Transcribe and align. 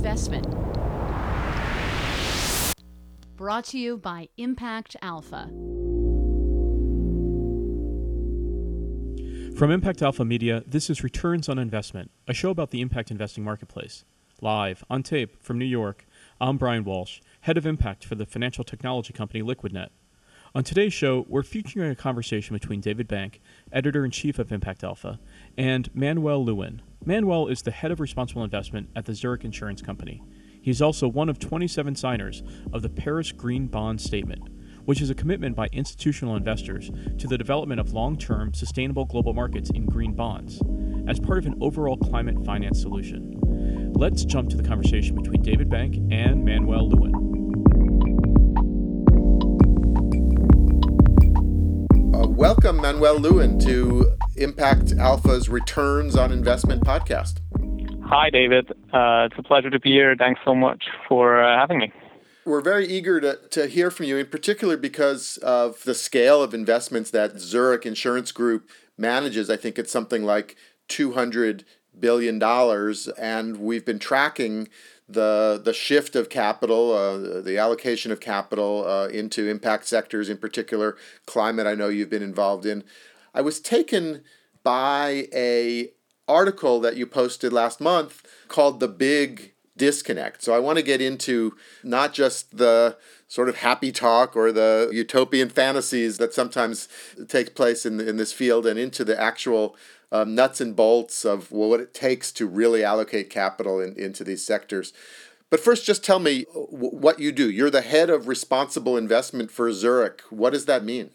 Investment. 0.00 0.46
Brought 3.36 3.66
to 3.66 3.78
you 3.78 3.98
by 3.98 4.30
Impact 4.38 4.96
Alpha. 5.02 5.48
From 9.58 9.70
Impact 9.70 10.00
Alpha 10.00 10.24
Media, 10.24 10.64
this 10.66 10.88
is 10.88 11.04
Returns 11.04 11.50
on 11.50 11.58
Investment, 11.58 12.10
a 12.26 12.32
show 12.32 12.48
about 12.48 12.70
the 12.70 12.80
impact 12.80 13.10
investing 13.10 13.44
marketplace. 13.44 14.06
Live, 14.40 14.82
on 14.88 15.02
tape, 15.02 15.36
from 15.42 15.58
New 15.58 15.66
York, 15.66 16.06
I'm 16.40 16.56
Brian 16.56 16.84
Walsh, 16.84 17.20
head 17.42 17.58
of 17.58 17.66
impact 17.66 18.02
for 18.06 18.14
the 18.14 18.24
financial 18.24 18.64
technology 18.64 19.12
company 19.12 19.42
Liquidnet. 19.42 19.90
On 20.52 20.64
today's 20.64 20.92
show, 20.92 21.26
we're 21.28 21.44
featuring 21.44 21.92
a 21.92 21.94
conversation 21.94 22.56
between 22.56 22.80
David 22.80 23.06
Bank, 23.06 23.40
editor 23.70 24.04
in 24.04 24.10
chief 24.10 24.36
of 24.40 24.50
Impact 24.50 24.82
Alpha, 24.82 25.20
and 25.56 25.88
Manuel 25.94 26.44
Lewin. 26.44 26.82
Manuel 27.04 27.46
is 27.46 27.62
the 27.62 27.70
head 27.70 27.92
of 27.92 28.00
responsible 28.00 28.42
investment 28.42 28.88
at 28.96 29.04
the 29.04 29.14
Zurich 29.14 29.44
Insurance 29.44 29.80
Company. 29.80 30.24
He's 30.60 30.82
also 30.82 31.06
one 31.06 31.28
of 31.28 31.38
27 31.38 31.94
signers 31.94 32.42
of 32.72 32.82
the 32.82 32.88
Paris 32.88 33.30
Green 33.30 33.68
Bond 33.68 34.00
Statement, 34.00 34.42
which 34.86 35.00
is 35.00 35.08
a 35.08 35.14
commitment 35.14 35.54
by 35.54 35.68
institutional 35.68 36.34
investors 36.34 36.90
to 37.18 37.28
the 37.28 37.38
development 37.38 37.80
of 37.80 37.92
long 37.92 38.18
term 38.18 38.52
sustainable 38.52 39.04
global 39.04 39.32
markets 39.32 39.70
in 39.70 39.86
green 39.86 40.14
bonds 40.14 40.60
as 41.06 41.20
part 41.20 41.38
of 41.38 41.46
an 41.46 41.58
overall 41.60 41.96
climate 41.96 42.44
finance 42.44 42.80
solution. 42.80 43.92
Let's 43.94 44.24
jump 44.24 44.50
to 44.50 44.56
the 44.56 44.68
conversation 44.68 45.14
between 45.14 45.42
David 45.42 45.70
Bank 45.70 45.94
and 46.10 46.44
Manuel 46.44 46.88
Lewin. 46.88 47.29
Welcome, 52.40 52.78
Manuel 52.78 53.18
Lewin, 53.18 53.58
to 53.58 54.16
Impact 54.36 54.92
Alpha's 54.92 55.50
Returns 55.50 56.16
on 56.16 56.32
Investment 56.32 56.82
podcast. 56.82 57.40
Hi, 58.02 58.30
David. 58.30 58.70
Uh, 58.70 59.28
it's 59.28 59.34
a 59.36 59.42
pleasure 59.42 59.68
to 59.68 59.78
be 59.78 59.90
here. 59.90 60.16
Thanks 60.16 60.40
so 60.42 60.54
much 60.54 60.82
for 61.06 61.44
uh, 61.44 61.58
having 61.58 61.78
me. 61.78 61.92
We're 62.46 62.62
very 62.62 62.86
eager 62.86 63.20
to, 63.20 63.38
to 63.50 63.66
hear 63.66 63.90
from 63.90 64.06
you, 64.06 64.16
in 64.16 64.24
particular 64.24 64.78
because 64.78 65.36
of 65.42 65.84
the 65.84 65.94
scale 65.94 66.42
of 66.42 66.54
investments 66.54 67.10
that 67.10 67.38
Zurich 67.38 67.84
Insurance 67.84 68.32
Group 68.32 68.70
manages. 68.96 69.50
I 69.50 69.58
think 69.58 69.78
it's 69.78 69.92
something 69.92 70.24
like 70.24 70.56
$200 70.88 71.64
billion, 71.98 72.42
and 73.18 73.58
we've 73.58 73.84
been 73.84 73.98
tracking 73.98 74.70
the 75.12 75.60
the 75.62 75.72
shift 75.72 76.16
of 76.16 76.28
capital, 76.28 76.92
uh, 76.92 77.40
the 77.40 77.58
allocation 77.58 78.12
of 78.12 78.20
capital 78.20 78.86
uh, 78.86 79.08
into 79.08 79.48
impact 79.48 79.86
sectors, 79.86 80.28
in 80.28 80.36
particular 80.36 80.96
climate. 81.26 81.66
I 81.66 81.74
know 81.74 81.88
you've 81.88 82.10
been 82.10 82.22
involved 82.22 82.66
in. 82.66 82.84
I 83.34 83.40
was 83.40 83.60
taken 83.60 84.22
by 84.62 85.28
a 85.32 85.90
article 86.28 86.80
that 86.80 86.96
you 86.96 87.06
posted 87.06 87.52
last 87.52 87.80
month 87.80 88.22
called 88.48 88.78
The 88.80 88.88
Big 88.88 89.52
Disconnect. 89.76 90.42
So 90.42 90.54
I 90.54 90.58
want 90.58 90.78
to 90.78 90.84
get 90.84 91.00
into 91.00 91.56
not 91.82 92.12
just 92.12 92.56
the 92.56 92.96
sort 93.26 93.48
of 93.48 93.56
happy 93.56 93.90
talk 93.92 94.36
or 94.36 94.52
the 94.52 94.90
utopian 94.92 95.48
fantasies 95.48 96.18
that 96.18 96.34
sometimes 96.34 96.88
take 97.28 97.54
place 97.54 97.86
in, 97.86 98.00
in 98.00 98.16
this 98.16 98.32
field 98.32 98.66
and 98.66 98.78
into 98.78 99.04
the 99.04 99.20
actual 99.20 99.76
um, 100.12 100.34
nuts 100.34 100.60
and 100.60 100.74
bolts 100.74 101.24
of 101.24 101.50
well, 101.52 101.68
what 101.68 101.80
it 101.80 101.94
takes 101.94 102.32
to 102.32 102.46
really 102.46 102.82
allocate 102.84 103.30
capital 103.30 103.80
in, 103.80 103.94
into 103.98 104.24
these 104.24 104.44
sectors. 104.44 104.92
But 105.50 105.60
first, 105.60 105.84
just 105.84 106.04
tell 106.04 106.20
me 106.20 106.44
what 106.52 107.18
you 107.18 107.32
do. 107.32 107.50
You're 107.50 107.70
the 107.70 107.80
head 107.80 108.08
of 108.08 108.28
responsible 108.28 108.96
investment 108.96 109.50
for 109.50 109.72
Zurich. 109.72 110.22
What 110.30 110.52
does 110.52 110.66
that 110.66 110.84
mean? 110.84 111.10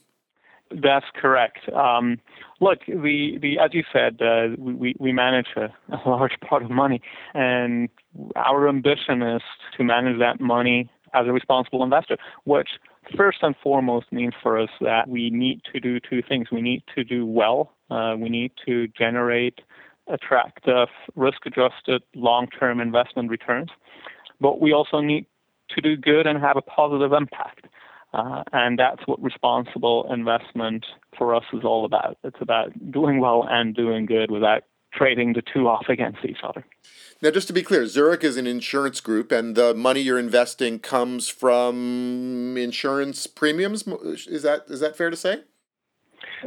That's 0.72 1.06
correct. 1.16 1.60
Um, 1.74 2.20
look, 2.60 2.80
the, 2.88 3.38
the 3.42 3.60
as 3.60 3.74
you 3.74 3.84
said, 3.94 4.20
uh, 4.22 4.56
we 4.58 4.96
we 5.00 5.14
manage 5.14 5.48
a, 5.56 5.74
a, 5.94 6.10
large 6.10 6.34
pot 6.42 6.64
of 6.64 6.72
money, 6.72 7.02
and 7.34 7.88
our 8.36 8.68
ambition 8.68 9.22
is 9.22 9.42
to 9.78 9.84
manage 9.84 10.20
that 10.20 10.42
money 10.42 10.90
as 11.14 11.28
a 11.28 11.32
responsible 11.32 11.84
investor, 11.84 12.18
which 12.44 12.70
first 13.16 13.40
and 13.42 13.56
foremost 13.62 14.12
means 14.12 14.34
for 14.42 14.60
us 14.60 14.70
that 14.82 15.08
we 15.08 15.30
need 15.30 15.62
to 15.74 15.80
do 15.80 16.00
two 16.00 16.22
things. 16.22 16.50
We 16.52 16.62
need 16.62 16.84
to 16.96 17.04
do 17.04 17.26
well. 17.26 17.72
Uh, 17.90 18.16
we 18.18 18.30
need 18.30 18.52
to 18.66 18.88
generate 18.90 19.60
attractive, 20.08 20.88
risk-adjusted, 21.16 22.04
long-term 22.16 22.80
investment 22.80 23.30
returns, 23.30 23.70
but 24.40 24.62
we 24.62 24.74
also 24.74 25.00
need 25.02 25.26
to 25.70 25.82
do 25.82 25.96
good 25.96 26.28
and 26.28 26.40
have 26.40 26.58
a 26.58 26.62
positive 26.62 27.12
impact. 27.12 27.66
Uh, 28.14 28.44
and 28.54 28.80
that's 28.80 29.02
what 29.08 29.22
responsible 29.22 30.08
investment 30.14 30.86
for 31.18 31.36
us 31.36 31.44
is 31.52 31.64
all 31.64 31.84
about. 31.86 32.18
It's 32.24 32.38
about 32.40 32.70
doing 32.92 33.20
well 33.20 33.46
and 33.50 33.76
doing 33.76 34.06
good 34.06 34.32
without 34.32 34.64
trading 34.96 35.34
the 35.34 35.42
two 35.42 35.68
off 35.68 35.86
against 35.90 36.24
each 36.26 36.40
other. 36.44 36.66
Now, 37.22 37.32
just 37.32 37.48
to 37.48 37.54
be 37.54 37.64
clear, 37.64 37.88
Zurich 37.88 38.24
is 38.24 38.38
an 38.38 38.48
insurance 38.48 39.00
group, 39.02 39.32
and 39.32 39.56
the 39.56 39.74
money 39.74 40.02
you're 40.02 40.20
investing 40.20 40.80
comes 40.80 41.30
from 41.30 42.56
insurance 42.58 43.26
premiums. 43.28 43.88
Is 44.28 44.44
that 44.44 44.66
is 44.68 44.80
that 44.82 44.98
fair 44.98 45.10
to 45.10 45.16
say? 45.16 45.44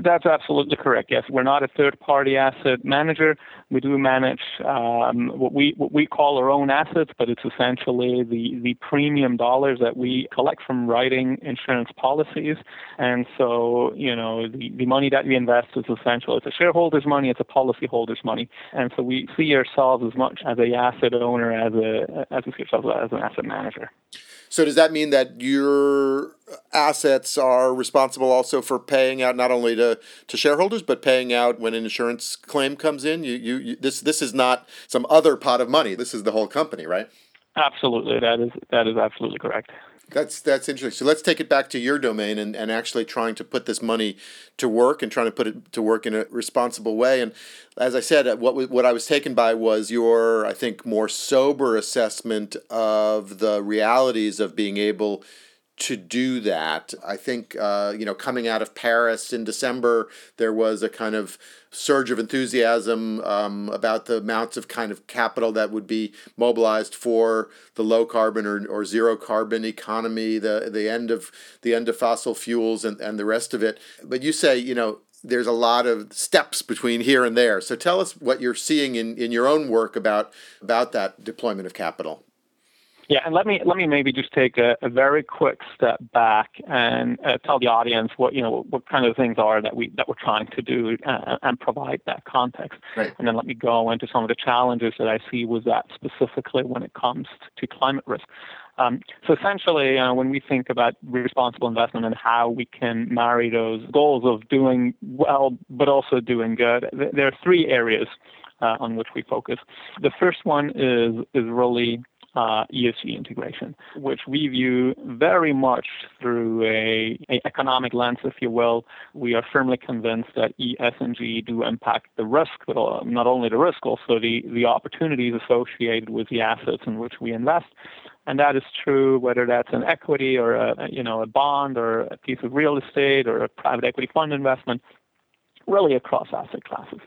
That's 0.00 0.26
absolutely 0.26 0.76
correct. 0.76 1.10
Yes, 1.10 1.24
we're 1.30 1.42
not 1.42 1.62
a 1.62 1.68
third-party 1.68 2.36
asset 2.36 2.84
manager. 2.84 3.36
We 3.70 3.80
do 3.80 3.98
manage 3.98 4.40
um, 4.64 5.28
what 5.38 5.52
we 5.52 5.74
what 5.76 5.92
we 5.92 6.06
call 6.06 6.38
our 6.38 6.50
own 6.50 6.70
assets, 6.70 7.10
but 7.18 7.28
it's 7.28 7.42
essentially 7.44 8.22
the 8.22 8.58
the 8.62 8.74
premium 8.80 9.36
dollars 9.36 9.78
that 9.80 9.96
we 9.96 10.26
collect 10.32 10.62
from 10.66 10.86
writing 10.86 11.38
insurance 11.42 11.90
policies. 11.96 12.56
And 12.98 13.26
so, 13.36 13.92
you 13.94 14.16
know, 14.16 14.48
the, 14.48 14.70
the 14.74 14.86
money 14.86 15.10
that 15.10 15.26
we 15.26 15.36
invest 15.36 15.68
is 15.76 15.84
essential. 15.88 16.36
It's 16.38 16.46
a 16.46 16.50
shareholder's 16.50 17.04
money. 17.04 17.28
It's 17.28 17.40
a 17.40 17.44
policyholder's 17.44 18.24
money. 18.24 18.48
And 18.72 18.90
so 18.96 19.02
we 19.02 19.28
see 19.36 19.54
ourselves 19.54 20.02
as 20.06 20.16
much 20.16 20.40
as 20.46 20.58
a 20.58 20.74
asset 20.74 21.12
owner 21.14 21.52
as 21.52 21.74
a 21.74 22.26
as 22.32 22.44
we 22.46 22.52
see 22.52 22.62
ourselves 22.62 22.86
as 23.04 23.12
an 23.12 23.18
asset 23.18 23.44
manager. 23.44 23.90
So 24.50 24.64
does 24.64 24.76
that 24.76 24.92
mean 24.92 25.10
that 25.10 25.40
your 25.40 26.32
assets 26.72 27.36
are 27.36 27.74
responsible 27.74 28.32
also 28.32 28.62
for 28.62 28.78
paying 28.78 29.20
out 29.20 29.36
not 29.36 29.50
only 29.50 29.76
to, 29.76 29.98
to 30.26 30.36
shareholders 30.36 30.80
but 30.82 31.02
paying 31.02 31.32
out 31.32 31.60
when 31.60 31.74
an 31.74 31.84
insurance 31.84 32.34
claim 32.34 32.76
comes 32.76 33.04
in? 33.04 33.24
You, 33.24 33.34
you, 33.34 33.57
you 33.58 33.76
this 33.76 34.00
this 34.00 34.22
is 34.22 34.34
not 34.34 34.68
some 34.86 35.06
other 35.10 35.36
pot 35.36 35.60
of 35.60 35.68
money. 35.68 35.94
This 35.94 36.14
is 36.14 36.22
the 36.22 36.32
whole 36.32 36.46
company, 36.46 36.86
right? 36.86 37.08
Absolutely, 37.56 38.20
that 38.20 38.40
is 38.40 38.50
that 38.70 38.86
is 38.86 38.96
absolutely 38.96 39.38
correct. 39.38 39.70
That's 40.10 40.40
that's 40.40 40.68
interesting. 40.68 40.96
So 40.96 41.04
let's 41.04 41.20
take 41.20 41.38
it 41.38 41.50
back 41.50 41.68
to 41.70 41.78
your 41.78 41.98
domain 41.98 42.38
and, 42.38 42.56
and 42.56 42.72
actually 42.72 43.04
trying 43.04 43.34
to 43.34 43.44
put 43.44 43.66
this 43.66 43.82
money 43.82 44.16
to 44.56 44.68
work 44.68 45.02
and 45.02 45.12
trying 45.12 45.26
to 45.26 45.32
put 45.32 45.46
it 45.46 45.72
to 45.72 45.82
work 45.82 46.06
in 46.06 46.14
a 46.14 46.24
responsible 46.30 46.96
way. 46.96 47.20
And 47.20 47.32
as 47.76 47.94
I 47.94 48.00
said, 48.00 48.40
what 48.40 48.70
what 48.70 48.86
I 48.86 48.92
was 48.92 49.06
taken 49.06 49.34
by 49.34 49.52
was 49.52 49.90
your 49.90 50.46
I 50.46 50.54
think 50.54 50.86
more 50.86 51.08
sober 51.08 51.76
assessment 51.76 52.56
of 52.70 53.38
the 53.38 53.62
realities 53.62 54.40
of 54.40 54.56
being 54.56 54.78
able 54.78 55.24
to 55.78 55.96
do 55.96 56.40
that. 56.40 56.94
I 57.06 57.16
think, 57.16 57.56
uh, 57.58 57.94
you 57.96 58.04
know, 58.04 58.14
coming 58.14 58.48
out 58.48 58.62
of 58.62 58.74
Paris 58.74 59.32
in 59.32 59.44
December, 59.44 60.08
there 60.36 60.52
was 60.52 60.82
a 60.82 60.88
kind 60.88 61.14
of 61.14 61.38
surge 61.70 62.10
of 62.10 62.18
enthusiasm 62.18 63.20
um, 63.20 63.68
about 63.68 64.06
the 64.06 64.18
amounts 64.18 64.56
of 64.56 64.68
kind 64.68 64.90
of 64.90 65.06
capital 65.06 65.52
that 65.52 65.70
would 65.70 65.86
be 65.86 66.12
mobilized 66.36 66.94
for 66.94 67.48
the 67.74 67.84
low 67.84 68.04
carbon 68.04 68.46
or, 68.46 68.66
or 68.66 68.84
zero 68.84 69.16
carbon 69.16 69.64
economy, 69.64 70.38
the 70.38 70.68
the 70.72 70.88
end 70.88 71.10
of 71.10 71.30
the 71.62 71.74
end 71.74 71.88
of 71.88 71.96
fossil 71.96 72.34
fuels 72.34 72.84
and, 72.84 73.00
and 73.00 73.18
the 73.18 73.24
rest 73.24 73.54
of 73.54 73.62
it. 73.62 73.78
But 74.02 74.22
you 74.22 74.32
say, 74.32 74.56
you 74.58 74.74
know, 74.74 74.98
there's 75.22 75.46
a 75.46 75.52
lot 75.52 75.86
of 75.86 76.12
steps 76.12 76.62
between 76.62 77.00
here 77.02 77.24
and 77.24 77.36
there. 77.36 77.60
So 77.60 77.76
tell 77.76 78.00
us 78.00 78.12
what 78.12 78.40
you're 78.40 78.54
seeing 78.54 78.94
in, 78.94 79.16
in 79.16 79.32
your 79.32 79.46
own 79.46 79.68
work 79.68 79.96
about 79.96 80.32
about 80.62 80.92
that 80.92 81.22
deployment 81.24 81.66
of 81.66 81.74
capital. 81.74 82.24
Yeah, 83.08 83.20
and 83.24 83.34
let 83.34 83.46
me 83.46 83.60
let 83.64 83.78
me 83.78 83.86
maybe 83.86 84.12
just 84.12 84.32
take 84.32 84.58
a, 84.58 84.76
a 84.82 84.90
very 84.90 85.22
quick 85.22 85.60
step 85.74 85.98
back 86.12 86.50
and 86.68 87.18
uh, 87.24 87.38
tell 87.38 87.58
the 87.58 87.66
audience 87.66 88.12
what 88.18 88.34
you 88.34 88.42
know 88.42 88.66
what 88.68 88.86
kind 88.86 89.06
of 89.06 89.16
things 89.16 89.36
are 89.38 89.62
that 89.62 89.74
we 89.74 89.90
that 89.96 90.08
we're 90.08 90.14
trying 90.20 90.46
to 90.48 90.60
do 90.60 90.98
uh, 91.06 91.38
and 91.42 91.58
provide 91.58 92.02
that 92.04 92.24
context. 92.26 92.78
Right. 92.98 93.12
And 93.18 93.26
then 93.26 93.34
let 93.34 93.46
me 93.46 93.54
go 93.54 93.90
into 93.90 94.06
some 94.12 94.24
of 94.24 94.28
the 94.28 94.34
challenges 94.34 94.92
that 94.98 95.08
I 95.08 95.20
see 95.30 95.46
with 95.46 95.64
that 95.64 95.86
specifically 95.94 96.64
when 96.64 96.82
it 96.82 96.92
comes 96.92 97.26
to 97.56 97.66
climate 97.66 98.04
risk. 98.06 98.26
Um, 98.76 99.00
so 99.26 99.32
essentially, 99.32 99.98
uh, 99.98 100.12
when 100.12 100.28
we 100.28 100.40
think 100.46 100.68
about 100.68 100.94
responsible 101.02 101.66
investment 101.66 102.04
and 102.04 102.14
how 102.14 102.50
we 102.50 102.66
can 102.66 103.12
marry 103.12 103.48
those 103.48 103.84
goals 103.90 104.24
of 104.24 104.46
doing 104.50 104.94
well 105.02 105.56
but 105.70 105.88
also 105.88 106.20
doing 106.20 106.56
good, 106.56 106.90
there 106.92 107.26
are 107.26 107.36
three 107.42 107.68
areas 107.68 108.06
uh, 108.60 108.76
on 108.80 108.96
which 108.96 109.08
we 109.14 109.22
focus. 109.22 109.58
The 110.02 110.12
first 110.20 110.44
one 110.44 110.70
is 110.74 111.24
is 111.32 111.48
really 111.48 112.02
uh, 112.34 112.64
ESG 112.72 113.16
integration, 113.16 113.74
which 113.96 114.20
we 114.28 114.48
view 114.48 114.94
very 115.04 115.52
much 115.52 115.86
through 116.20 116.62
a, 116.64 117.18
a, 117.30 117.40
economic 117.46 117.94
lens, 117.94 118.18
if 118.24 118.34
you 118.40 118.50
will. 118.50 118.84
We 119.14 119.34
are 119.34 119.44
firmly 119.52 119.76
convinced 119.76 120.30
that 120.36 120.52
ESG 120.58 121.46
do 121.46 121.64
impact 121.64 122.08
the 122.16 122.26
risk, 122.26 122.52
but 122.66 123.04
not 123.06 123.26
only 123.26 123.48
the 123.48 123.56
risk, 123.56 123.84
also 123.84 124.20
the, 124.20 124.44
the 124.52 124.66
opportunities 124.66 125.34
associated 125.34 126.10
with 126.10 126.28
the 126.28 126.40
assets 126.40 126.82
in 126.86 126.98
which 126.98 127.14
we 127.20 127.32
invest. 127.32 127.66
And 128.26 128.38
that 128.38 128.56
is 128.56 128.62
true 128.84 129.18
whether 129.18 129.46
that's 129.46 129.72
an 129.72 129.82
equity 129.84 130.36
or 130.36 130.54
a, 130.54 130.88
you 130.90 131.02
know, 131.02 131.22
a 131.22 131.26
bond 131.26 131.78
or 131.78 132.02
a 132.02 132.18
piece 132.18 132.38
of 132.42 132.52
real 132.52 132.76
estate 132.76 133.26
or 133.26 133.42
a 133.42 133.48
private 133.48 133.84
equity 133.84 134.08
fund 134.12 134.34
investment, 134.34 134.82
really 135.66 135.94
across 135.94 136.28
asset 136.32 136.64
classes. 136.64 137.00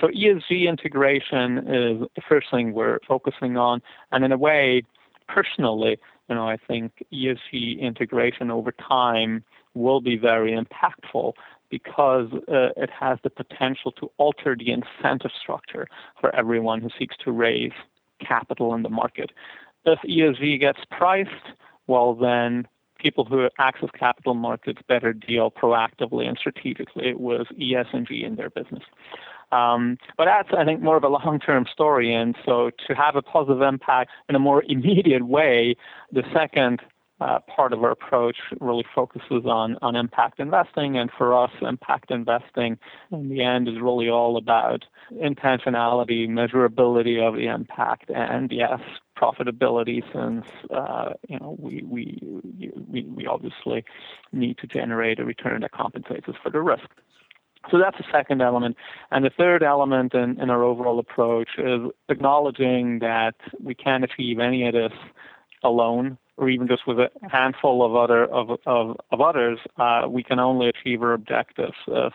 So 0.00 0.08
ESG 0.08 0.68
integration 0.68 1.58
is 1.58 2.08
the 2.16 2.22
first 2.28 2.48
thing 2.50 2.72
we're 2.72 2.98
focusing 3.06 3.56
on, 3.56 3.80
and 4.12 4.24
in 4.24 4.32
a 4.32 4.38
way, 4.38 4.82
personally, 5.28 5.98
you 6.28 6.34
know, 6.34 6.48
I 6.48 6.56
think 6.56 7.04
ESG 7.12 7.80
integration 7.80 8.50
over 8.50 8.72
time 8.72 9.44
will 9.74 10.00
be 10.00 10.16
very 10.16 10.52
impactful 10.52 11.34
because 11.70 12.28
uh, 12.48 12.70
it 12.76 12.90
has 12.90 13.18
the 13.24 13.30
potential 13.30 13.92
to 13.92 14.10
alter 14.16 14.56
the 14.56 14.70
incentive 14.70 15.30
structure 15.40 15.88
for 16.20 16.34
everyone 16.34 16.80
who 16.80 16.88
seeks 16.98 17.16
to 17.24 17.32
raise 17.32 17.72
capital 18.20 18.74
in 18.74 18.82
the 18.82 18.88
market. 18.88 19.32
If 19.84 19.98
ESG 20.00 20.60
gets 20.60 20.78
priced, 20.90 21.30
well, 21.86 22.14
then 22.14 22.66
people 23.04 23.24
who 23.26 23.48
access 23.58 23.90
capital 23.96 24.32
markets 24.32 24.80
better 24.88 25.12
deal 25.12 25.50
proactively 25.50 26.26
and 26.26 26.38
strategically 26.38 27.12
with 27.14 27.46
ESG 27.60 28.24
in 28.24 28.36
their 28.36 28.48
business. 28.48 28.82
Um, 29.52 29.98
but 30.16 30.24
that's, 30.24 30.48
I 30.56 30.64
think, 30.64 30.80
more 30.80 30.96
of 30.96 31.04
a 31.04 31.08
long-term 31.08 31.66
story. 31.70 32.14
And 32.14 32.34
so 32.46 32.70
to 32.88 32.94
have 32.94 33.14
a 33.14 33.22
positive 33.22 33.60
impact 33.60 34.10
in 34.28 34.34
a 34.34 34.38
more 34.38 34.64
immediate 34.66 35.26
way, 35.26 35.76
the 36.10 36.22
second 36.32 36.80
uh, 37.20 37.38
part 37.54 37.72
of 37.72 37.84
our 37.84 37.90
approach 37.90 38.36
really 38.60 38.84
focuses 38.94 39.44
on, 39.44 39.76
on 39.82 39.94
impact 39.94 40.40
investing. 40.40 40.96
And 40.98 41.10
for 41.16 41.38
us, 41.38 41.50
impact 41.60 42.10
investing 42.10 42.78
in 43.12 43.28
the 43.28 43.42
end 43.42 43.68
is 43.68 43.74
really 43.80 44.08
all 44.08 44.36
about 44.36 44.84
intentionality, 45.12 46.26
measurability 46.28 47.22
of 47.22 47.34
the 47.34 47.46
impact, 47.46 48.10
and 48.10 48.50
yes, 48.50 48.80
profitability 49.16 50.02
since 50.12 50.44
uh, 50.74 51.12
you 51.28 51.38
know 51.38 51.56
we, 51.58 51.82
we 51.82 52.18
we 52.90 53.02
we 53.02 53.26
obviously 53.26 53.84
need 54.32 54.58
to 54.58 54.66
generate 54.66 55.18
a 55.18 55.24
return 55.24 55.60
that 55.62 55.72
compensates 55.72 56.28
us 56.28 56.34
for 56.42 56.50
the 56.50 56.60
risk. 56.60 56.88
So 57.70 57.78
that's 57.78 57.96
the 57.96 58.04
second 58.12 58.42
element. 58.42 58.76
And 59.10 59.24
the 59.24 59.30
third 59.30 59.62
element 59.62 60.12
in, 60.12 60.38
in 60.38 60.50
our 60.50 60.62
overall 60.62 60.98
approach 60.98 61.48
is 61.56 61.80
acknowledging 62.10 62.98
that 62.98 63.36
we 63.58 63.74
can't 63.74 64.04
achieve 64.04 64.38
any 64.38 64.66
of 64.68 64.74
this 64.74 64.92
alone 65.62 66.18
or 66.36 66.48
even 66.48 66.66
just 66.66 66.86
with 66.86 66.98
a 66.98 67.10
handful 67.30 67.84
of 67.84 67.94
other 67.94 68.24
of 68.26 68.58
of, 68.66 68.96
of 69.10 69.20
others, 69.20 69.58
uh, 69.78 70.02
we 70.08 70.22
can 70.22 70.38
only 70.38 70.68
achieve 70.68 71.02
our 71.02 71.12
objectives 71.12 71.76
if 71.86 72.12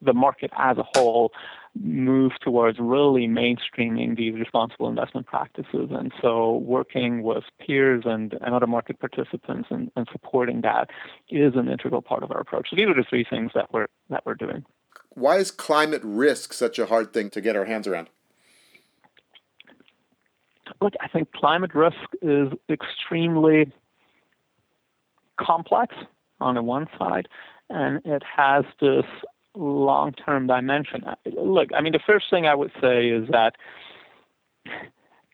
the 0.00 0.12
market 0.12 0.50
as 0.56 0.76
a 0.78 0.84
whole 0.94 1.32
moves 1.74 2.34
towards 2.40 2.78
really 2.80 3.26
mainstreaming 3.26 4.16
these 4.16 4.34
responsible 4.34 4.88
investment 4.88 5.26
practices. 5.26 5.90
And 5.90 6.12
so 6.20 6.56
working 6.56 7.22
with 7.22 7.44
peers 7.60 8.04
and, 8.06 8.34
and 8.40 8.54
other 8.54 8.66
market 8.66 8.98
participants 8.98 9.68
and, 9.70 9.90
and 9.96 10.08
supporting 10.12 10.62
that 10.62 10.90
is 11.30 11.54
an 11.54 11.68
integral 11.68 12.02
part 12.02 12.22
of 12.22 12.30
our 12.30 12.40
approach. 12.40 12.68
So 12.70 12.76
these 12.76 12.86
are 12.86 12.94
the 12.94 13.04
three 13.08 13.24
things 13.28 13.52
that 13.54 13.72
we're 13.72 13.86
that 14.10 14.24
we're 14.24 14.34
doing. 14.34 14.64
Why 15.10 15.36
is 15.36 15.50
climate 15.50 16.02
risk 16.04 16.52
such 16.52 16.78
a 16.78 16.86
hard 16.86 17.12
thing 17.12 17.30
to 17.30 17.40
get 17.40 17.56
our 17.56 17.64
hands 17.64 17.86
around? 17.86 18.08
look, 20.80 20.94
I 21.00 21.08
think 21.08 21.32
climate 21.32 21.74
risk 21.74 21.96
is 22.22 22.48
extremely 22.68 23.72
complex 25.40 25.94
on 26.40 26.54
the 26.54 26.62
one 26.62 26.86
side, 26.98 27.28
and 27.68 28.04
it 28.04 28.22
has 28.36 28.64
this 28.80 29.04
long 29.58 30.12
term 30.12 30.46
dimension. 30.46 31.04
Look, 31.26 31.70
I 31.76 31.80
mean, 31.80 31.92
the 31.92 32.00
first 32.06 32.26
thing 32.30 32.46
I 32.46 32.54
would 32.54 32.72
say 32.80 33.08
is 33.08 33.28
that 33.30 33.56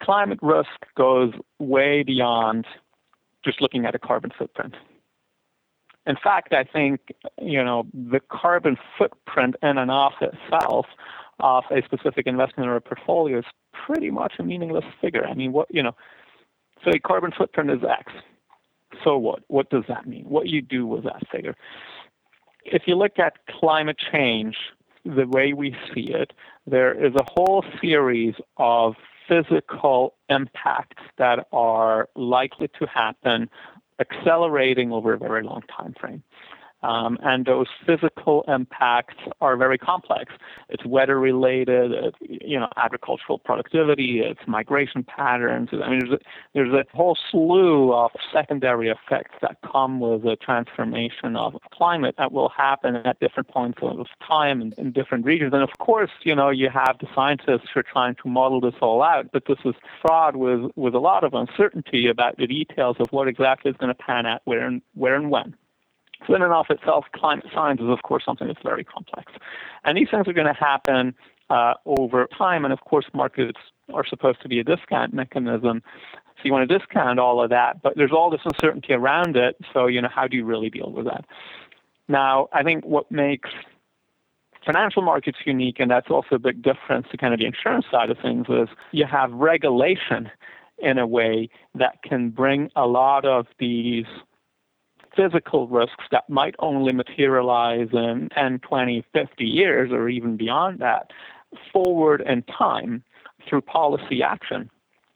climate 0.03 0.38
risk 0.43 0.69
goes 0.97 1.32
way 1.59 2.03
beyond 2.03 2.67
just 3.44 3.61
looking 3.61 3.85
at 3.85 3.94
a 3.94 3.99
carbon 3.99 4.31
footprint. 4.37 4.75
In 6.06 6.17
fact, 6.23 6.53
I 6.53 6.65
think 6.65 7.00
you 7.41 7.62
know 7.62 7.87
the 7.93 8.21
carbon 8.31 8.76
footprint 8.99 9.56
in 9.62 9.79
and 9.79 9.91
of 9.91 10.12
itself 10.21 10.87
of 11.41 11.65
a 11.70 11.82
specific 11.85 12.27
investment 12.27 12.69
or 12.69 12.77
a 12.77 12.81
portfolio 12.81 13.38
is 13.38 13.44
pretty 13.87 14.11
much 14.11 14.35
a 14.38 14.43
meaningless 14.43 14.85
figure. 15.00 15.27
I 15.27 15.35
mean, 15.35 15.53
what 15.53 15.69
you 15.70 15.82
know, 15.82 15.93
so 16.85 16.91
say 16.91 16.99
carbon 16.99 17.32
footprint 17.37 17.70
is 17.70 17.81
X. 17.88 18.12
So 19.03 19.17
what? 19.17 19.43
What 19.49 19.70
does 19.70 19.85
that 19.88 20.06
mean? 20.06 20.25
What 20.25 20.47
you 20.47 20.61
do 20.62 20.87
with 20.87 21.05
that 21.05 21.23
figure? 21.32 21.56
If 22.64 22.82
you 22.87 22.96
look 22.96 23.19
at 23.19 23.34
climate 23.46 23.99
change, 24.12 24.56
the 25.05 25.26
way 25.26 25.52
we 25.52 25.76
see 25.94 26.12
it, 26.12 26.32
there 26.66 26.93
is 26.93 27.14
a 27.14 27.25
whole 27.25 27.64
series 27.81 28.34
of 28.56 28.94
physical 29.28 30.14
impacts 30.28 31.02
that 31.19 31.46
are 31.52 32.08
likely 32.14 32.69
to 32.78 32.87
happen 32.87 33.49
accelerating 34.00 34.93
over 34.93 35.12
a 35.12 35.19
very 35.19 35.43
long 35.43 35.62
time 35.76 35.94
frame. 36.00 36.22
Um, 36.84 37.19
and 37.22 37.46
those 37.46 37.66
physical 37.86 38.44
impacts 38.46 39.16
are 39.40 39.56
very 39.56 39.78
complex. 39.78 40.34
It's 40.69 40.84
weather 40.84 41.19
related, 41.19 41.92
it's, 41.92 42.16
you 42.20 42.60
know, 42.60 42.69
agricultural 42.76 43.38
productivity, 43.38 44.20
it's 44.20 44.40
migration 44.46 45.02
patterns. 45.02 45.70
I 45.72 45.88
mean, 45.88 46.00
there's 46.00 46.12
a, 46.12 46.19
there's 46.52 46.75
a 46.75 46.84
whole 46.94 47.16
slew 47.31 47.94
of 47.94 48.10
secondary 48.31 48.90
effects 48.90 49.34
that 49.40 49.56
come 49.62 49.98
with 49.98 50.25
the 50.25 50.36
transformation 50.36 51.36
of 51.36 51.56
climate 51.72 52.16
that 52.19 52.32
will 52.32 52.50
happen 52.50 52.96
at 52.96 53.19
different 53.19 53.48
points 53.48 53.78
of 53.81 54.06
time 54.26 54.60
in, 54.60 54.75
in 54.76 54.92
different 54.92 55.25
regions. 55.25 55.54
And 55.54 55.62
of 55.62 55.70
course, 55.78 56.10
you 56.22 56.34
know, 56.34 56.50
you 56.50 56.69
have 56.69 56.98
the 57.00 57.06
scientists 57.14 57.69
who 57.72 57.81
are 57.81 57.84
trying 57.84 58.14
to 58.16 58.28
model 58.28 58.60
this 58.60 58.75
all 58.82 59.02
out, 59.02 59.31
but 59.32 59.44
this 59.46 59.58
is 59.64 59.75
fraught 60.02 60.36
with, 60.36 60.70
with 60.76 60.94
a 60.94 60.98
lot 60.98 61.25
of 61.25 61.32
uncertainty 61.32 62.08
about 62.08 62.36
the 62.36 62.46
details 62.46 62.96
of 63.00 63.06
what 63.10 63.26
exactly 63.26 63.70
is 63.70 63.76
going 63.78 63.94
to 63.94 63.94
pan 63.94 64.26
out 64.26 64.42
where 64.44 64.66
and 64.66 64.82
where 64.92 65.14
and 65.14 65.31
when. 65.31 65.56
So 66.26 66.35
in 66.35 66.43
and 66.43 66.53
of 66.53 66.67
itself, 66.71 67.05
climate 67.15 67.47
science 67.55 67.81
is, 67.81 67.88
of 67.88 68.03
course, 68.03 68.25
something 68.25 68.47
that's 68.47 68.62
very 68.62 68.85
complex. 68.85 69.32
And 69.85 69.97
these 69.99 70.09
things 70.11 70.26
are 70.26 70.32
going 70.32 70.47
to 70.47 70.53
happen 70.53 71.15
uh, 71.50 71.75
over 71.85 72.26
time. 72.37 72.65
And 72.65 72.73
of 72.73 72.81
course, 72.81 73.05
markets 73.12 73.59
are 73.93 74.06
supposed 74.06 74.41
to 74.43 74.49
be 74.49 74.59
a 74.59 74.65
discount 74.65 75.12
mechanism. 75.12 75.82
So 76.37 76.41
you 76.44 76.53
want 76.53 76.69
to 76.69 76.79
discount 76.79 77.19
all 77.19 77.43
of 77.43 77.50
that, 77.50 77.82
but 77.82 77.94
there's 77.97 78.12
all 78.12 78.31
this 78.31 78.41
uncertainty 78.44 78.93
around 78.93 79.37
it. 79.37 79.56
So, 79.73 79.87
you 79.87 80.00
know, 80.00 80.09
how 80.12 80.26
do 80.26 80.37
you 80.37 80.44
really 80.44 80.71
deal 80.71 80.91
with 80.91 81.05
that? 81.05 81.25
Now, 82.09 82.49
I 82.53 82.62
think 82.62 82.85
what 82.85 83.11
makes 83.11 83.50
financial 84.65 85.03
markets 85.03 85.38
unique, 85.44 85.77
and 85.79 85.91
that's 85.91 86.11
also 86.11 86.37
a 86.37 86.38
big 86.38 86.62
difference 86.62 87.06
to 87.11 87.17
kind 87.17 87.35
of 87.35 87.41
the 87.41 87.47
insurance 87.47 87.87
side 87.91 88.11
of 88.11 88.19
things, 88.19 88.47
is 88.49 88.69
you 88.93 89.05
have 89.06 89.31
regulation 89.32 90.31
in 90.79 90.99
a 90.99 91.06
way 91.06 91.49
that 91.75 92.03
can 92.03 92.31
bring 92.31 92.70
a 92.75 92.87
lot 92.87 93.25
of 93.25 93.47
these 93.59 94.06
physical 95.16 95.69
risks 95.69 96.05
that 96.10 96.29
might 96.29 96.55
only 96.58 96.93
materialize 96.93 97.89
in 97.93 98.29
10, 98.34 98.60
20, 98.60 99.05
50 99.12 99.44
years 99.44 99.91
or 99.93 100.08
even 100.08 100.36
beyond 100.36 100.81
that 100.81 101.10
forward 101.72 102.22
in 102.27 102.43
time 102.43 103.03
through 103.48 103.60
policy 103.60 104.22
action. 104.22 104.70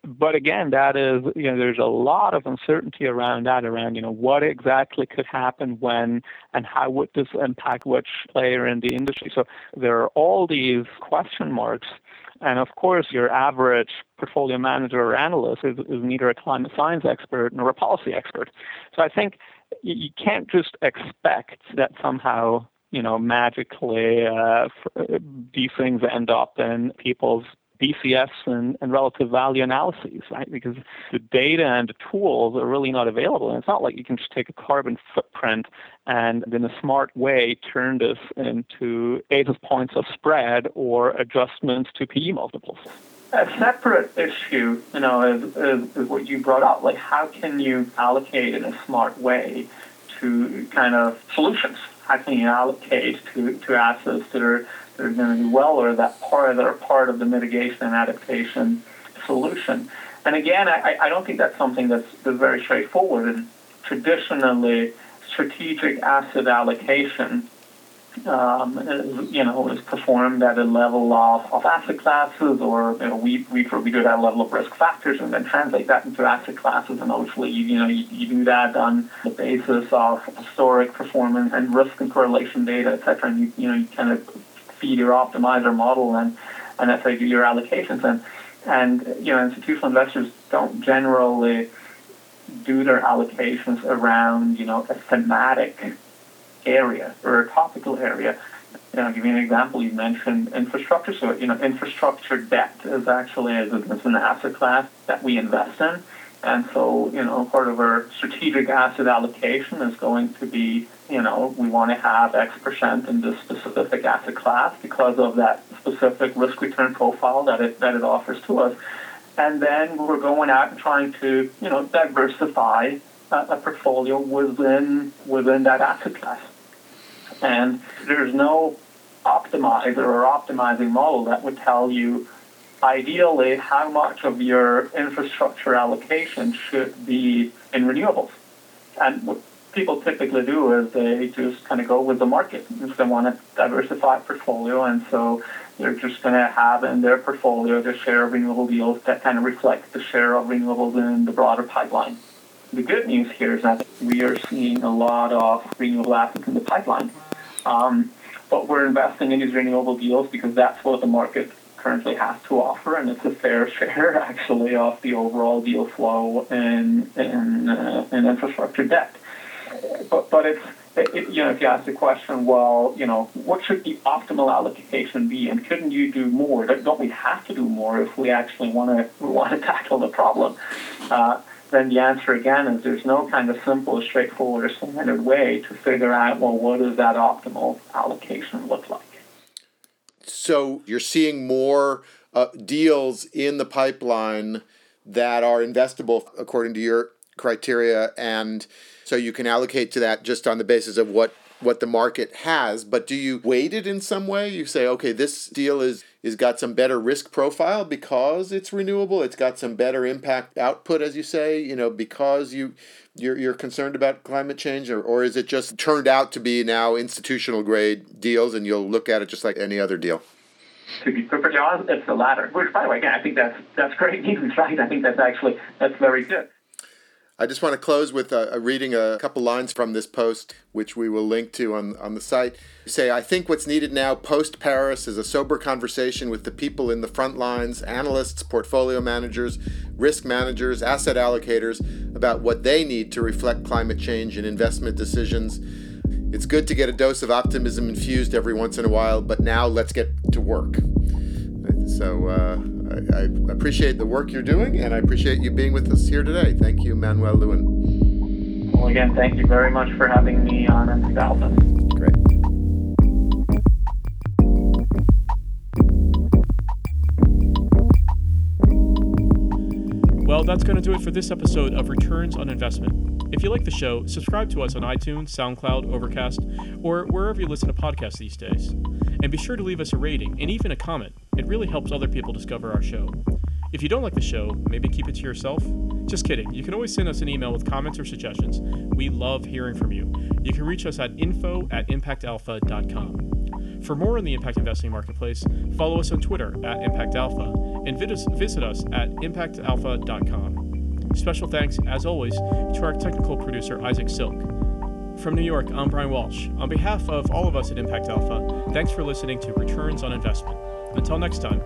But 0.04 0.34
again, 0.34 0.70
that 0.70 0.96
is, 0.96 1.25
you 1.34 1.50
know, 1.50 1.58
there's 1.58 1.78
a 1.78 1.84
lot 1.84 2.32
of 2.32 2.46
uncertainty 2.46 3.06
around 3.06 3.46
that, 3.46 3.64
around, 3.64 3.96
you 3.96 4.02
know, 4.02 4.12
what 4.12 4.42
exactly 4.42 5.06
could 5.06 5.26
happen 5.26 5.76
when 5.80 6.23
and 6.54 6.64
how 6.64 6.88
would 6.90 7.11
this 7.14 7.28
impact 7.34 7.84
which 7.84 8.08
player 8.30 8.66
in 8.66 8.80
the 8.80 8.94
industry. 8.94 9.30
So 9.34 9.44
there 9.76 9.99
are 10.00 10.08
all 10.08 10.46
these 10.46 10.87
question 11.00 11.50
marks. 11.52 11.88
And 12.40 12.59
of 12.59 12.68
course, 12.76 13.07
your 13.11 13.30
average 13.30 13.90
portfolio 14.18 14.59
manager 14.59 15.00
or 15.00 15.16
analyst 15.16 15.62
is, 15.64 15.78
is 15.78 16.02
neither 16.02 16.30
a 16.30 16.35
climate 16.35 16.73
science 16.76 17.04
expert 17.09 17.52
nor 17.52 17.68
a 17.68 17.75
policy 17.75 18.12
expert. 18.14 18.50
So 18.95 19.02
I 19.02 19.09
think 19.09 19.38
you 19.83 20.11
can't 20.23 20.49
just 20.50 20.76
expect 20.83 21.62
that 21.76 21.92
somehow 22.00 22.66
you 22.90 23.02
know 23.02 23.18
magically 23.18 24.25
uh, 24.26 24.68
these 25.54 25.71
things 25.76 26.02
end 26.14 26.30
up 26.30 26.54
in 26.59 26.92
people's 26.99 27.45
DCFs 27.80 28.47
and, 28.47 28.76
and 28.80 28.92
relative 28.92 29.30
value 29.30 29.62
analyses, 29.62 30.23
right? 30.30 30.50
Because 30.50 30.76
the 31.12 31.18
data 31.18 31.64
and 31.64 31.88
the 31.88 31.94
tools 32.11 32.56
are 32.56 32.66
really 32.66 32.90
not 32.90 33.08
available. 33.08 33.50
And 33.50 33.58
it's 33.58 33.68
not 33.68 33.82
like 33.82 33.97
you 33.97 34.04
can 34.04 34.16
just 34.16 34.32
take 34.32 34.49
a 34.49 34.52
carbon 34.52 34.99
footprint 35.14 35.66
and 36.06 36.44
in 36.52 36.64
a 36.64 36.80
smart 36.80 37.16
way 37.16 37.56
turn 37.73 37.99
this 37.99 38.18
into 38.37 39.23
basis 39.28 39.56
points 39.62 39.94
of 39.97 40.04
spread 40.12 40.68
or 40.75 41.11
adjustments 41.11 41.90
to 41.94 42.06
PE 42.06 42.32
multiples 42.32 42.78
a 43.32 43.47
separate 43.58 44.16
issue, 44.16 44.82
you 44.94 45.00
know, 45.00 45.23
is, 45.23 45.56
is, 45.56 45.97
is, 45.97 46.08
what 46.08 46.26
you 46.26 46.38
brought 46.38 46.62
up. 46.62 46.82
Like, 46.82 46.97
how 46.97 47.26
can 47.26 47.61
you 47.61 47.90
allocate 47.99 48.54
in 48.54 48.64
a 48.64 48.85
smart 48.85 49.18
way 49.18 49.66
to 50.20 50.66
kind 50.70 50.94
of 50.94 51.23
solutions? 51.35 51.76
You 52.26 52.48
allocate 52.48 53.20
to, 53.34 53.58
to 53.58 53.74
assets 53.74 54.24
that 54.32 54.42
are 54.42 54.66
that 54.96 55.06
are 55.06 55.10
going 55.10 55.36
to 55.36 55.42
do 55.44 55.50
well 55.50 55.80
or 55.80 55.94
that 55.94 56.20
part 56.20 56.56
that 56.56 56.64
are 56.64 56.72
part 56.72 57.08
of 57.08 57.18
the 57.18 57.24
mitigation 57.24 57.82
and 57.82 57.94
adaptation 57.94 58.82
solution? 59.26 59.90
And 60.24 60.34
again, 60.34 60.68
I, 60.68 60.96
I 61.00 61.08
don't 61.08 61.24
think 61.24 61.38
that's 61.38 61.56
something 61.56 61.88
that's, 61.88 62.06
that's 62.22 62.36
very 62.38 62.62
straightforward. 62.62 63.34
And 63.34 63.48
traditionally, 63.82 64.92
strategic 65.26 66.02
asset 66.02 66.48
allocation 66.48 67.48
um, 68.26 69.28
you 69.30 69.44
know, 69.44 69.68
is 69.68 69.80
performed 69.80 70.42
at 70.42 70.58
a 70.58 70.64
level 70.64 71.12
of, 71.12 71.52
of 71.52 71.64
asset 71.64 71.98
classes, 71.98 72.60
or 72.60 72.92
you 72.92 72.98
know, 72.98 73.16
we, 73.16 73.44
we, 73.50 73.62
do 73.62 74.02
that 74.02 74.20
level 74.20 74.40
of 74.40 74.52
risk 74.52 74.75
factors, 74.75 75.20
and 75.20 75.32
then 75.32 75.44
translate 75.44 75.87
that 75.87 76.04
into 76.04 76.25
asset 76.25 76.56
classes. 76.56 77.00
And 77.00 77.12
obviously, 77.12 77.50
you, 77.50 77.64
you 77.64 77.78
know, 77.78 77.87
you, 77.87 78.04
you 78.10 78.28
do 78.28 78.44
that 78.44 78.76
on 78.76 79.10
the 79.25 79.30
basis 79.30 79.92
of 79.92 80.25
historic 80.37 80.92
performance 80.92 81.52
and 81.52 81.75
risk 81.75 82.00
and 82.00 82.10
correlation 82.10 82.64
data, 82.64 82.92
et 82.92 83.04
cetera. 83.04 83.30
And 83.30 83.40
you, 83.40 83.52
you 83.56 83.68
know, 83.68 83.75
you 83.75 83.87
kind 83.87 84.10
of 84.10 84.28
feed 84.78 84.98
your 84.98 85.12
optimizer 85.12 85.75
model 85.75 86.16
and 86.16 86.37
and 86.78 86.90
that's 86.90 87.02
how 87.02 87.10
you 87.10 87.18
do 87.18 87.26
your 87.26 87.42
allocations 87.42 88.04
and 88.04 88.22
and 88.66 89.26
you 89.26 89.32
know 89.32 89.44
institutional 89.44 89.88
investors 89.88 90.30
don't 90.50 90.80
generally 90.80 91.68
do 92.64 92.84
their 92.84 93.00
allocations 93.00 93.84
around 93.84 94.58
you 94.58 94.64
know 94.64 94.87
a 94.88 94.94
thematic 94.94 95.94
area 96.66 97.14
or 97.24 97.40
a 97.40 97.48
topical 97.48 97.98
area. 97.98 98.38
You 98.92 99.00
know, 99.00 99.08
I'll 99.08 99.12
give 99.12 99.24
you 99.24 99.30
an 99.30 99.38
example. 99.38 99.82
You 99.82 99.92
mentioned 99.92 100.52
infrastructure. 100.52 101.14
So, 101.14 101.32
you 101.32 101.46
know, 101.46 101.58
infrastructure 101.58 102.38
debt 102.38 102.74
is 102.84 103.06
actually 103.06 103.54
a, 103.54 103.74
it's 103.74 104.04
an 104.04 104.16
asset 104.16 104.54
class 104.54 104.88
that 105.06 105.22
we 105.22 105.38
invest 105.38 105.80
in. 105.80 106.02
And 106.42 106.68
so, 106.72 107.10
you 107.10 107.24
know, 107.24 107.44
part 107.46 107.68
of 107.68 107.80
our 107.80 108.08
strategic 108.16 108.68
asset 108.68 109.08
allocation 109.08 109.82
is 109.82 109.96
going 109.96 110.34
to 110.34 110.46
be, 110.46 110.86
you 111.10 111.20
know, 111.20 111.54
we 111.58 111.68
want 111.68 111.90
to 111.90 111.96
have 111.96 112.34
X 112.34 112.56
percent 112.62 113.08
in 113.08 113.20
this 113.20 113.38
specific 113.40 114.04
asset 114.04 114.36
class 114.36 114.74
because 114.80 115.18
of 115.18 115.36
that 115.36 115.64
specific 115.80 116.32
risk 116.36 116.60
return 116.60 116.94
profile 116.94 117.42
that 117.44 117.60
it 117.60 117.80
that 117.80 117.94
it 117.96 118.04
offers 118.04 118.40
to 118.42 118.60
us. 118.60 118.76
And 119.36 119.60
then 119.60 119.96
we're 119.96 120.20
going 120.20 120.50
out 120.50 120.70
and 120.70 120.78
trying 120.78 121.12
to, 121.14 121.50
you 121.60 121.68
know, 121.68 121.84
diversify 121.86 122.98
a, 123.30 123.37
a 123.37 123.56
portfolio 123.56 124.18
within 124.18 125.12
within 125.26 125.62
that 125.64 125.80
asset 125.80 126.14
class. 126.14 126.40
And 127.42 127.80
there's 128.06 128.35
no 128.35 128.76
optimizer 129.25 129.99
or 129.99 130.23
optimizing 130.23 130.90
model 130.90 131.25
that 131.25 131.42
would 131.42 131.56
tell 131.56 131.90
you 131.90 132.26
ideally 132.82 133.56
how 133.56 133.90
much 133.90 134.25
of 134.25 134.40
your 134.40 134.87
infrastructure 134.97 135.75
allocation 135.75 136.52
should 136.52 137.06
be 137.06 137.52
in 137.73 137.85
renewables. 137.85 138.30
And 139.00 139.25
what 139.25 139.40
people 139.73 140.00
typically 140.00 140.44
do 140.44 140.73
is 140.73 140.92
they 140.92 141.28
just 141.28 141.64
kind 141.64 141.80
of 141.80 141.88
go 141.88 142.00
with 142.00 142.18
the 142.18 142.26
market. 142.26 142.66
If 142.80 142.97
they 142.97 143.04
want 143.04 143.26
to 143.26 143.42
diversify 143.54 144.20
portfolio, 144.20 144.85
and 144.85 145.04
so 145.11 145.42
they're 145.78 145.94
just 145.94 146.23
going 146.23 146.35
to 146.35 146.49
have 146.49 146.85
in 146.85 147.00
their 147.02 147.18
portfolio 147.18 147.80
the 147.82 147.97
share 147.97 148.25
of 148.25 148.32
renewable 148.32 148.66
deals 148.66 149.02
that 149.02 149.23
kind 149.23 149.38
of 149.38 149.44
reflect 149.44 149.92
the 149.92 150.02
share 150.02 150.35
of 150.37 150.47
renewables 150.47 150.97
in 150.97 151.25
the 151.25 151.32
broader 151.32 151.62
pipeline. 151.62 152.18
The 152.72 152.82
good 152.82 153.06
news 153.06 153.30
here 153.32 153.56
is 153.56 153.62
that 153.62 153.87
we 154.02 154.22
are 154.22 154.38
seeing 154.38 154.82
a 154.82 154.94
lot 154.94 155.32
of 155.32 155.64
renewable 155.78 156.14
assets 156.14 156.46
in 156.46 156.54
the 156.54 156.60
pipeline. 156.60 157.10
Um, 157.64 158.10
but 158.50 158.68
we're 158.68 158.87
investing 158.87 159.32
in 159.32 159.40
these 159.40 159.54
renewable 159.54 159.96
deals 159.96 160.28
because 160.28 160.54
that's 160.54 160.82
what 160.84 161.00
the 161.00 161.06
market 161.06 161.50
currently 161.76 162.14
has 162.16 162.37
to 162.48 162.60
offer, 162.60 162.96
and 162.96 163.08
it's 163.08 163.25
a 163.25 163.30
fair 163.30 163.70
share 163.78 164.20
actually 164.20 164.75
of 164.75 165.00
the 165.02 165.14
overall 165.14 165.62
deal 165.62 165.87
flow 165.87 166.46
in 166.50 167.10
in, 167.16 167.68
uh, 167.68 168.06
in 168.12 168.26
infrastructure 168.26 168.84
debt. 168.84 169.14
But 170.10 170.30
but 170.30 170.44
it's 170.46 170.66
it, 170.96 171.30
you 171.30 171.44
know 171.44 171.50
if 171.50 171.60
you 171.60 171.66
ask 171.68 171.84
the 171.84 171.92
question, 171.92 172.44
well, 172.44 172.94
you 172.96 173.06
know, 173.06 173.30
what 173.34 173.64
should 173.64 173.84
the 173.84 173.96
optimal 174.04 174.52
allocation 174.52 175.28
be, 175.28 175.48
and 175.48 175.64
couldn't 175.64 175.92
you 175.92 176.12
do 176.12 176.26
more? 176.26 176.66
Don't 176.66 177.00
we 177.00 177.08
have 177.10 177.46
to 177.46 177.54
do 177.54 177.66
more 177.66 178.02
if 178.02 178.18
we 178.18 178.30
actually 178.30 178.70
want 178.70 178.90
to 179.18 179.25
want 179.25 179.52
to 179.52 179.58
tackle 179.58 179.98
the 179.98 180.08
problem? 180.08 180.56
Uh, 181.10 181.40
then 181.70 181.88
the 181.88 181.98
answer 181.98 182.32
again 182.32 182.66
is 182.68 182.82
there's 182.82 183.04
no 183.04 183.28
kind 183.28 183.50
of 183.50 183.62
simple, 183.64 184.00
straightforward, 184.02 184.64
or 184.64 184.75
standard 184.75 185.25
way 185.25 185.60
to 185.62 185.75
figure 185.75 186.12
out, 186.12 186.40
well, 186.40 186.56
what 186.56 186.78
does 186.78 186.96
that 186.96 187.16
optimal 187.16 187.80
allocation 187.94 188.66
look 188.66 188.88
like? 188.88 189.02
So 190.22 190.82
you're 190.87 191.00
seeing 191.00 191.46
more 191.46 192.02
uh, 192.34 192.46
deals 192.64 193.25
in 193.26 193.58
the 193.58 193.64
pipeline 193.64 194.62
that 195.06 195.42
are 195.42 195.60
investable 195.60 196.28
according 196.38 196.75
to 196.75 196.80
your 196.80 197.10
criteria, 197.37 198.10
and 198.18 198.66
so 199.04 199.16
you 199.16 199.32
can 199.32 199.46
allocate 199.46 199.90
to 199.92 200.00
that 200.00 200.22
just 200.22 200.46
on 200.46 200.58
the 200.58 200.64
basis 200.64 200.96
of 200.96 201.08
what 201.08 201.34
what 201.60 201.80
the 201.80 201.87
market 201.87 202.32
has, 202.37 202.84
but 202.84 203.04
do 203.04 203.16
you 203.16 203.38
weight 203.42 203.75
it 203.75 203.84
in 203.84 204.00
some 204.00 204.28
way? 204.28 204.48
You 204.48 204.64
say, 204.64 204.87
okay, 204.87 205.10
this 205.10 205.48
deal 205.48 205.80
is 205.80 206.04
is 206.22 206.34
got 206.34 206.58
some 206.58 206.75
better 206.75 206.98
risk 206.98 207.30
profile 207.30 207.84
because 207.84 208.50
it's 208.50 208.72
renewable. 208.72 209.22
It's 209.22 209.37
got 209.37 209.58
some 209.58 209.76
better 209.76 210.04
impact 210.04 210.58
output, 210.58 211.00
as 211.00 211.16
you 211.16 211.22
say, 211.22 211.60
you 211.60 211.76
know, 211.76 211.90
because 211.90 212.52
you 212.52 212.75
you're, 213.14 213.37
you're 213.37 213.54
concerned 213.54 213.96
about 213.96 214.22
climate 214.22 214.58
change, 214.58 214.90
or, 214.90 215.02
or 215.02 215.25
is 215.25 215.37
it 215.37 215.46
just 215.46 215.76
turned 215.76 216.06
out 216.06 216.30
to 216.32 216.40
be 216.40 216.62
now 216.62 216.94
institutional 216.94 217.62
grade 217.62 218.20
deals, 218.20 218.54
and 218.54 218.66
you'll 218.66 218.88
look 218.88 219.08
at 219.08 219.22
it 219.22 219.28
just 219.28 219.44
like 219.44 219.58
any 219.58 219.78
other 219.78 219.96
deal? 219.96 220.22
To 221.04 221.12
be 221.12 221.22
perfectly 221.22 221.58
honest, 221.58 221.88
it's 221.90 222.06
the 222.06 222.14
latter. 222.14 222.48
Which, 222.52 222.72
by 222.72 222.84
the 222.84 222.88
way, 222.88 222.98
again, 222.98 223.14
I 223.14 223.22
think 223.22 223.37
that's 223.37 223.58
that's 223.76 223.94
great 223.94 224.22
news, 224.22 224.52
right? 224.58 224.78
I 224.78 224.88
think 224.88 225.02
that's 225.02 225.18
actually 225.18 225.56
that's 225.78 225.96
very 225.98 226.25
good. 226.25 226.48
I 227.40 227.47
just 227.47 227.62
want 227.62 227.73
to 227.73 227.78
close 227.78 228.12
with 228.12 228.33
uh, 228.33 228.59
reading 228.59 228.95
a 228.95 229.16
couple 229.21 229.42
lines 229.42 229.73
from 229.73 229.92
this 229.92 230.09
post, 230.09 230.57
which 230.73 230.97
we 230.97 231.09
will 231.09 231.25
link 231.25 231.52
to 231.52 231.76
on, 231.76 231.97
on 231.99 232.16
the 232.16 232.21
site. 232.21 232.57
Say, 232.85 233.12
I 233.12 233.21
think 233.21 233.49
what's 233.49 233.64
needed 233.64 233.92
now 233.92 234.16
post 234.16 234.59
Paris 234.59 235.07
is 235.07 235.16
a 235.16 235.23
sober 235.23 235.57
conversation 235.57 236.30
with 236.30 236.42
the 236.42 236.50
people 236.50 236.90
in 236.90 237.00
the 237.00 237.07
front 237.07 237.38
lines 237.38 237.80
analysts, 237.83 238.42
portfolio 238.42 239.00
managers, 239.00 239.57
risk 239.97 240.25
managers, 240.25 240.83
asset 240.83 241.14
allocators 241.14 241.78
about 242.16 242.40
what 242.40 242.64
they 242.64 242.83
need 242.83 243.12
to 243.12 243.23
reflect 243.23 243.62
climate 243.62 244.00
change 244.00 244.37
in 244.37 244.45
investment 244.45 244.97
decisions. 244.97 245.61
It's 246.35 246.45
good 246.45 246.66
to 246.66 246.75
get 246.75 246.88
a 246.88 246.92
dose 246.92 247.23
of 247.23 247.30
optimism 247.30 247.88
infused 247.88 248.35
every 248.35 248.52
once 248.52 248.78
in 248.78 248.85
a 248.85 248.88
while, 248.88 249.23
but 249.23 249.38
now 249.38 249.68
let's 249.68 249.92
get 249.92 250.11
to 250.33 250.40
work. 250.40 250.75
So, 251.87 252.26
uh, 252.26 252.77
I, 252.90 253.21
I, 253.21 253.52
appreciate 253.52 253.99
the 253.99 254.07
work 254.07 254.30
you're 254.30 254.42
doing, 254.42 254.78
and 254.78 254.95
I 254.95 254.99
appreciate 254.99 255.40
you 255.40 255.50
being 255.50 255.73
with 255.73 255.92
us 255.92 256.09
here 256.09 256.23
today. 256.23 256.54
Thank 256.54 256.83
you, 256.83 256.95
Manuel 256.95 257.35
Lewin. 257.35 258.73
Well, 258.73 258.87
again, 258.87 259.14
thank 259.14 259.37
you 259.37 259.47
very 259.47 259.71
much 259.71 259.95
for 259.97 260.09
having 260.09 260.45
me 260.45 260.66
on 260.68 260.88
Impact 260.88 261.18
Alpha. 261.18 261.49
Great. 261.95 262.14
Well, 270.26 270.45
that's 270.45 270.62
going 270.62 270.76
to 270.76 270.83
do 270.83 270.92
it 270.92 271.00
for 271.00 271.11
this 271.11 271.30
episode 271.30 271.75
of 271.75 271.88
Returns 271.88 272.37
on 272.37 272.49
Investment. 272.49 273.23
If 273.33 273.42
you 273.42 273.50
like 273.50 273.64
the 273.64 273.71
show, 273.71 274.07
subscribe 274.07 274.50
to 274.50 274.62
us 274.62 274.75
on 274.76 274.83
iTunes, 274.83 275.30
SoundCloud, 275.30 275.92
Overcast, 275.92 276.40
or 276.83 277.04
wherever 277.07 277.40
you 277.40 277.47
listen 277.47 277.68
to 277.68 277.75
podcasts 277.75 278.18
these 278.18 278.37
days. 278.37 278.71
And 279.23 279.30
be 279.30 279.37
sure 279.37 279.57
to 279.57 279.62
leave 279.62 279.80
us 279.80 279.92
a 279.92 279.97
rating 279.97 280.40
and 280.40 280.50
even 280.50 280.71
a 280.71 280.76
comment. 280.76 281.14
It 281.38 281.47
really 281.47 281.68
helps 281.68 281.92
other 281.92 282.09
people 282.09 282.33
discover 282.33 282.73
our 282.73 282.83
show. 282.83 283.09
If 283.73 283.83
you 283.83 283.88
don't 283.88 284.02
like 284.02 284.14
the 284.14 284.21
show, 284.21 284.57
maybe 284.68 284.88
keep 284.88 285.09
it 285.09 285.14
to 285.14 285.23
yourself. 285.23 285.62
Just 286.07 286.25
kidding. 286.25 286.52
You 286.52 286.64
can 286.64 286.75
always 286.75 286.92
send 286.92 287.09
us 287.09 287.21
an 287.21 287.28
email 287.28 287.52
with 287.52 287.64
comments 287.64 287.99
or 287.99 288.04
suggestions. 288.04 288.59
We 288.97 289.09
love 289.09 289.45
hearing 289.45 289.76
from 289.76 289.92
you. 289.92 290.12
You 290.42 290.52
can 290.52 290.64
reach 290.64 290.85
us 290.85 290.99
at 290.99 291.12
info 291.16 291.68
at 291.71 291.87
impactalpha.com. 291.88 293.83
For 293.83 293.95
more 293.95 294.18
on 294.18 294.25
the 294.25 294.35
impact 294.35 294.57
investing 294.57 294.90
marketplace, 294.90 295.45
follow 295.76 296.00
us 296.00 296.11
on 296.11 296.21
Twitter 296.21 296.54
at 296.64 296.78
impactalpha 296.78 297.87
and 297.87 297.97
visit 297.97 298.64
us 298.64 298.83
at 298.92 299.11
impactalpha.com. 299.11 301.14
Special 301.14 301.47
thanks, 301.47 301.78
as 301.87 302.04
always, 302.04 302.35
to 302.35 302.80
our 302.83 302.95
technical 302.95 303.37
producer, 303.37 303.80
Isaac 303.85 304.09
Silk. 304.09 304.40
From 305.21 305.35
New 305.35 305.42
York, 305.42 305.71
I'm 305.73 305.88
Brian 305.88 306.11
Walsh. 306.11 306.49
On 306.59 306.68
behalf 306.68 307.09
of 307.09 307.30
all 307.30 307.47
of 307.47 307.54
us 307.54 307.71
at 307.71 307.78
Impact 307.78 308.09
Alpha, 308.09 308.64
thanks 308.73 308.90
for 308.92 309.04
listening 309.04 309.38
to 309.40 309.52
Returns 309.52 310.02
on 310.02 310.12
Investment. 310.12 310.59
Until 310.95 311.18
next 311.18 311.38
time. 311.38 311.62